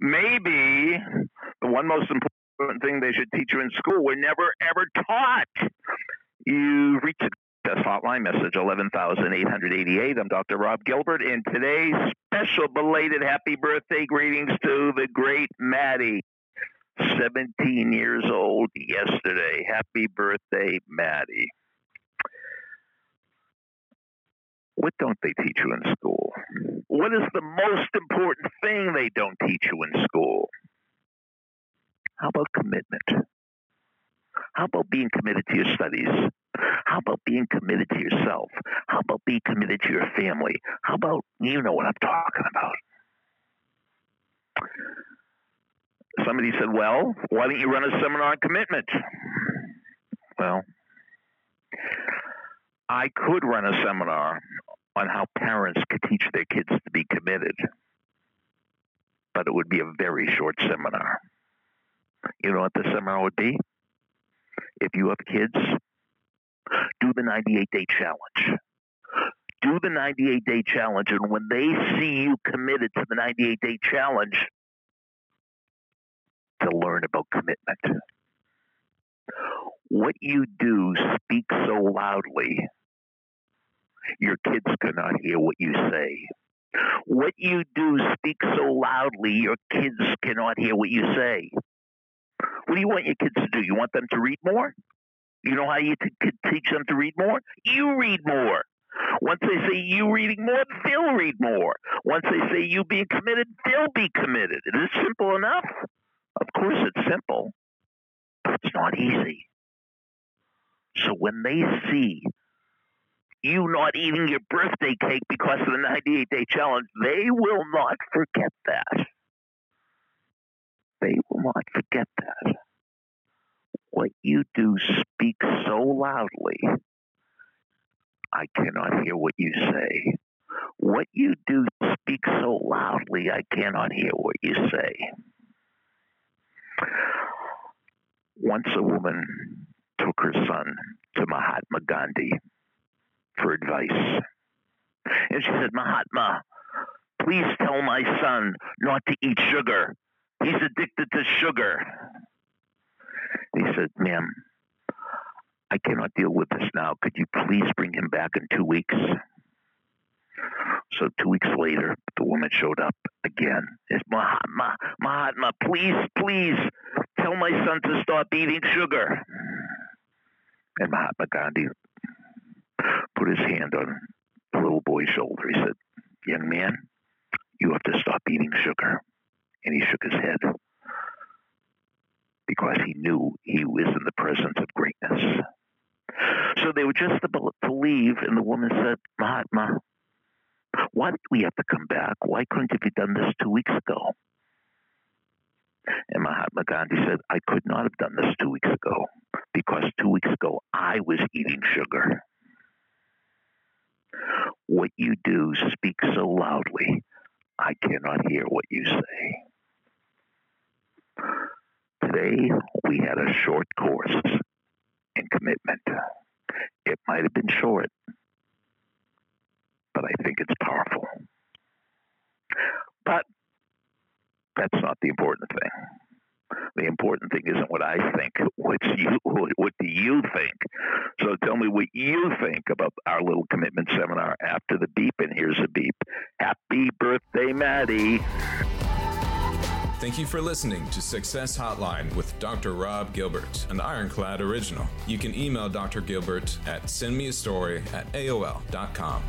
maybe 0.00 0.98
the 1.60 1.68
one 1.68 1.86
most 1.86 2.10
important 2.10 2.82
thing 2.82 3.00
they 3.00 3.12
should 3.12 3.30
teach 3.34 3.50
you 3.52 3.60
in 3.60 3.70
school 3.76 4.04
we're 4.04 4.14
never 4.14 4.52
ever 4.62 4.86
taught. 5.06 5.70
You've 6.46 7.02
reached 7.02 7.22
Success 7.22 7.84
Hotline, 7.84 8.22
message 8.22 8.56
11888. 8.56 10.18
I'm 10.18 10.28
Dr. 10.28 10.56
Rob 10.56 10.84
Gilbert, 10.84 11.22
and 11.22 11.44
today's 11.52 11.94
special 12.32 12.68
belated 12.68 13.22
happy 13.22 13.56
birthday 13.56 14.06
greetings 14.06 14.50
to 14.64 14.92
the 14.96 15.08
great 15.12 15.48
Maddie. 15.58 16.22
17 17.20 17.92
years 17.92 18.24
old 18.32 18.70
yesterday. 18.74 19.64
Happy 19.68 20.06
birthday, 20.14 20.78
Maddie. 20.88 21.48
What 24.88 24.94
don't 24.98 25.18
they 25.22 25.34
teach 25.44 25.58
you 25.62 25.74
in 25.74 25.92
school? 25.92 26.32
What 26.86 27.12
is 27.12 27.28
the 27.34 27.42
most 27.42 27.90
important 27.94 28.46
thing 28.62 28.94
they 28.94 29.10
don't 29.14 29.36
teach 29.46 29.60
you 29.70 29.82
in 29.84 30.02
school? 30.04 30.48
How 32.18 32.28
about 32.28 32.46
commitment? 32.54 33.26
How 34.54 34.64
about 34.64 34.88
being 34.88 35.10
committed 35.12 35.44
to 35.50 35.56
your 35.56 35.66
studies? 35.74 36.08
How 36.86 37.00
about 37.00 37.20
being 37.26 37.46
committed 37.50 37.90
to 37.90 37.98
yourself? 37.98 38.48
How 38.86 39.00
about 39.00 39.20
being 39.26 39.42
committed 39.44 39.82
to 39.82 39.90
your 39.90 40.06
family? 40.16 40.54
How 40.82 40.94
about, 40.94 41.22
you 41.38 41.60
know 41.60 41.74
what 41.74 41.84
I'm 41.84 41.92
talking 42.00 42.44
about? 42.50 42.76
Somebody 46.24 46.52
said, 46.58 46.72
well, 46.72 47.14
why 47.28 47.46
don't 47.46 47.60
you 47.60 47.70
run 47.70 47.84
a 47.84 47.90
seminar 48.00 48.30
on 48.30 48.36
commitment? 48.40 48.88
Well, 50.38 50.62
I 52.88 53.10
could 53.14 53.44
run 53.44 53.66
a 53.66 53.84
seminar 53.84 54.40
on 54.98 55.08
how 55.08 55.26
parents 55.36 55.80
could 55.88 56.00
teach 56.08 56.24
their 56.32 56.44
kids 56.44 56.68
to 56.68 56.90
be 56.92 57.04
committed, 57.04 57.54
but 59.34 59.46
it 59.46 59.54
would 59.54 59.68
be 59.68 59.80
a 59.80 59.92
very 59.96 60.28
short 60.36 60.56
seminar. 60.60 61.18
You 62.42 62.52
know 62.52 62.60
what 62.60 62.72
the 62.74 62.82
seminar 62.84 63.22
would 63.22 63.36
be? 63.36 63.56
If 64.80 64.90
you 64.94 65.08
have 65.08 65.18
kids, 65.26 65.54
do 67.00 67.12
the 67.14 67.22
98 67.22 67.68
day 67.70 67.86
challenge. 67.88 68.58
Do 69.62 69.78
the 69.82 69.90
98 69.90 70.44
day 70.44 70.62
challenge, 70.66 71.10
and 71.10 71.30
when 71.30 71.48
they 71.50 71.66
see 71.98 72.22
you 72.22 72.36
committed 72.44 72.90
to 72.96 73.04
the 73.08 73.14
98 73.16 73.58
day 73.60 73.78
challenge, 73.82 74.46
to 76.62 76.76
learn 76.76 77.04
about 77.04 77.26
commitment. 77.30 78.02
What 79.88 80.16
you 80.20 80.44
do 80.58 80.94
speaks 81.22 81.54
so 81.66 81.82
loudly, 81.82 82.58
your 84.18 84.36
kids 84.44 84.66
cannot 84.80 85.14
hear 85.22 85.38
what 85.38 85.56
you 85.58 85.72
say. 85.90 86.28
What 87.06 87.34
you 87.36 87.64
do 87.74 87.98
speaks 88.14 88.46
so 88.56 88.72
loudly, 88.72 89.32
your 89.32 89.56
kids 89.72 89.96
cannot 90.22 90.58
hear 90.58 90.76
what 90.76 90.90
you 90.90 91.02
say. 91.16 91.50
What 92.66 92.74
do 92.74 92.80
you 92.80 92.88
want 92.88 93.06
your 93.06 93.14
kids 93.14 93.34
to 93.36 93.48
do? 93.52 93.64
You 93.64 93.74
want 93.74 93.92
them 93.92 94.06
to 94.12 94.20
read 94.20 94.38
more? 94.44 94.74
You 95.44 95.54
know 95.54 95.68
how 95.68 95.78
you 95.78 95.94
t- 95.96 96.30
teach 96.50 96.70
them 96.70 96.82
to 96.88 96.94
read 96.94 97.14
more? 97.16 97.40
You 97.64 97.96
read 97.96 98.20
more. 98.24 98.62
Once 99.22 99.40
they 99.40 99.68
say 99.68 99.78
you 99.78 100.12
reading 100.12 100.44
more, 100.44 100.64
they'll 100.84 101.14
read 101.14 101.34
more. 101.40 101.74
Once 102.04 102.24
they 102.24 102.52
say 102.52 102.64
you 102.66 102.84
being 102.84 103.06
committed, 103.08 103.46
they'll 103.64 103.92
be 103.94 104.10
committed. 104.14 104.60
It 104.64 104.76
is 104.76 104.88
simple 105.04 105.36
enough. 105.36 105.64
Of 106.40 106.46
course, 106.54 106.76
it's 106.86 107.08
simple, 107.08 107.52
but 108.44 108.54
it's 108.62 108.74
not 108.74 108.98
easy. 108.98 109.46
So 110.96 111.14
when 111.18 111.42
they 111.42 111.62
see 111.90 112.22
you 113.42 113.68
not 113.68 113.94
eating 113.94 114.28
your 114.28 114.40
birthday 114.50 114.96
cake 115.00 115.22
because 115.28 115.60
of 115.60 115.72
the 115.72 115.78
98 115.78 116.28
day 116.30 116.44
challenge, 116.48 116.86
they 117.02 117.30
will 117.30 117.64
not 117.72 117.96
forget 118.12 118.52
that. 118.66 119.06
They 121.00 121.14
will 121.30 121.42
not 121.42 121.64
forget 121.72 122.08
that. 122.18 122.54
What 123.90 124.10
you 124.22 124.44
do 124.54 124.76
speaks 124.78 125.46
so 125.66 125.78
loudly, 125.78 126.60
I 128.32 128.46
cannot 128.54 129.04
hear 129.04 129.16
what 129.16 129.34
you 129.36 129.52
say. 129.54 130.14
What 130.76 131.06
you 131.12 131.34
do 131.46 131.66
speaks 131.94 132.28
so 132.40 132.60
loudly, 132.62 133.26
I 133.32 133.42
cannot 133.54 133.92
hear 133.92 134.10
what 134.14 134.36
you 134.42 134.54
say. 134.70 134.96
Once 138.36 138.68
a 138.76 138.82
woman 138.82 139.66
took 139.98 140.14
her 140.18 140.32
son 140.32 140.76
to 141.16 141.26
Mahatma 141.26 141.80
Gandhi 141.86 142.30
for 143.42 143.52
advice. 143.52 144.22
And 145.30 145.42
she 145.42 145.50
said, 145.50 145.70
Mahatma, 145.72 146.42
please 147.22 147.44
tell 147.58 147.82
my 147.82 148.02
son 148.22 148.54
not 148.80 149.02
to 149.08 149.16
eat 149.22 149.38
sugar. 149.50 149.94
He's 150.42 150.54
addicted 150.54 151.08
to 151.12 151.24
sugar. 151.40 151.80
He 153.56 153.62
said, 153.74 153.88
Ma'am, 153.96 154.30
I 155.70 155.78
cannot 155.84 156.10
deal 156.14 156.30
with 156.30 156.48
this 156.50 156.68
now. 156.74 156.94
Could 157.02 157.12
you 157.16 157.26
please 157.46 157.64
bring 157.76 157.92
him 157.92 158.08
back 158.08 158.30
in 158.36 158.46
two 158.56 158.64
weeks? 158.64 158.94
So 160.98 161.08
two 161.20 161.28
weeks 161.28 161.48
later, 161.56 161.94
the 162.16 162.24
woman 162.24 162.48
showed 162.52 162.80
up 162.80 162.94
again. 163.24 163.66
It's 163.88 164.02
Mahatma, 164.10 164.76
Mahatma, 165.00 165.52
please, 165.62 165.94
please 166.16 166.56
tell 167.20 167.36
my 167.36 167.50
son 167.50 167.80
to 167.82 168.02
stop 168.02 168.28
eating 168.34 168.60
sugar. 168.74 169.22
And 170.78 170.90
Mahatma 170.90 171.26
Gandhi 171.30 171.66
put 173.16 173.28
his 173.28 173.38
hand 173.38 173.74
on 173.74 174.00
the 174.52 174.58
little 174.60 174.82
boy's 174.84 175.08
shoulder. 175.14 175.42
He 175.52 175.60
said, 175.60 175.74
Young 176.26 176.48
man, 176.48 176.76
you 177.60 177.72
have 177.72 177.82
to 177.82 178.00
stop 178.00 178.22
eating 178.28 178.50
sugar. 178.64 179.00
And 179.64 179.74
he 179.74 179.86
shook 179.90 180.02
his 180.02 180.12
head 180.12 180.38
because 182.46 182.78
he 182.84 182.94
knew 182.96 183.34
he 183.42 183.64
was 183.64 183.86
in 183.86 184.04
the 184.04 184.12
presence 184.16 184.54
of 184.56 184.66
greatness. 184.74 185.44
So 186.62 186.72
they 186.74 186.84
were 186.84 186.94
just 186.94 187.22
about 187.22 187.54
to 187.64 187.72
leave, 187.72 188.16
and 188.26 188.36
the 188.36 188.42
woman 188.42 188.70
said, 188.72 188.96
Mahatma, 189.20 189.78
why 190.92 191.10
did 191.10 191.20
we 191.30 191.42
have 191.42 191.54
to 191.56 191.64
come 191.70 191.86
back? 191.86 192.16
Why 192.24 192.44
couldn't 192.50 192.72
you 192.72 192.78
have 192.82 192.94
done 192.94 193.14
this 193.14 193.32
two 193.42 193.50
weeks 193.50 193.70
ago? 193.70 194.12
And 196.10 196.22
Mahatma 196.22 196.64
Gandhi 196.64 196.96
said, 197.06 197.18
I 197.30 197.38
could 197.46 197.62
not 197.64 197.84
have 197.84 197.96
done 197.98 198.14
this 198.16 198.34
two 198.40 198.50
weeks 198.50 198.68
ago 198.68 199.06
because 199.54 199.84
two 200.00 200.10
weeks 200.10 200.28
ago 200.32 200.60
I 200.72 201.00
was 201.00 201.18
eating 201.34 201.60
sugar. 201.74 202.22
What 204.66 204.90
you 204.96 205.14
do 205.24 205.54
speaks 205.72 206.04
so 206.14 206.28
loudly, 206.28 207.02
I 207.58 207.74
cannot 207.82 208.28
hear 208.28 208.44
what 208.44 208.64
you 208.70 208.84
say. 208.86 209.36
Today, 212.04 212.50
we 212.88 212.98
had 212.98 213.18
a 213.18 213.32
short 213.44 213.66
course 213.78 214.14
in 215.16 215.28
commitment. 215.30 215.82
It 216.86 216.98
might 217.06 217.24
have 217.24 217.34
been 217.34 217.48
short, 217.60 217.90
but 219.94 220.04
I 220.04 220.22
think 220.22 220.36
it's 220.40 220.54
powerful. 220.62 221.06
But 223.04 223.24
that's 224.56 224.82
not 224.82 224.98
the 225.02 225.08
important 225.08 225.50
thing. 225.50 225.70
The 226.76 226.84
important 226.86 227.32
thing 227.32 227.42
isn't 227.46 227.70
what 227.70 227.82
I 227.82 227.96
think. 228.16 228.32
What's 228.56 228.86
you? 228.96 229.18
What 229.56 229.72
do 229.80 229.86
you 229.86 230.22
think? 230.34 230.54
Tell 231.44 231.56
me 231.56 231.68
what 231.68 231.86
you 231.92 232.32
think 232.42 232.64
about 232.70 232.92
our 233.06 233.22
little 233.22 233.46
commitment 233.50 233.88
seminar 233.98 234.36
after 234.40 234.78
the 234.78 234.88
beep. 234.88 235.14
And 235.18 235.32
here's 235.34 235.58
a 235.62 235.68
beep. 235.68 235.96
Happy 236.40 236.88
birthday, 236.98 237.52
Maddie. 237.52 238.20
Thank 240.00 240.16
you 240.16 240.26
for 240.26 240.40
listening 240.40 240.88
to 240.90 241.02
Success 241.02 241.58
Hotline 241.58 242.14
with 242.14 242.38
Dr. 242.38 242.74
Rob 242.74 243.12
Gilbert, 243.12 243.66
an 243.68 243.80
Ironclad 243.80 244.40
original. 244.40 244.86
You 245.08 245.18
can 245.18 245.34
email 245.34 245.68
Dr. 245.68 246.00
Gilbert 246.00 246.56
at 246.66 246.84
sendmeastory 246.84 247.82
at 247.92 248.10
AOL.com. 248.12 249.22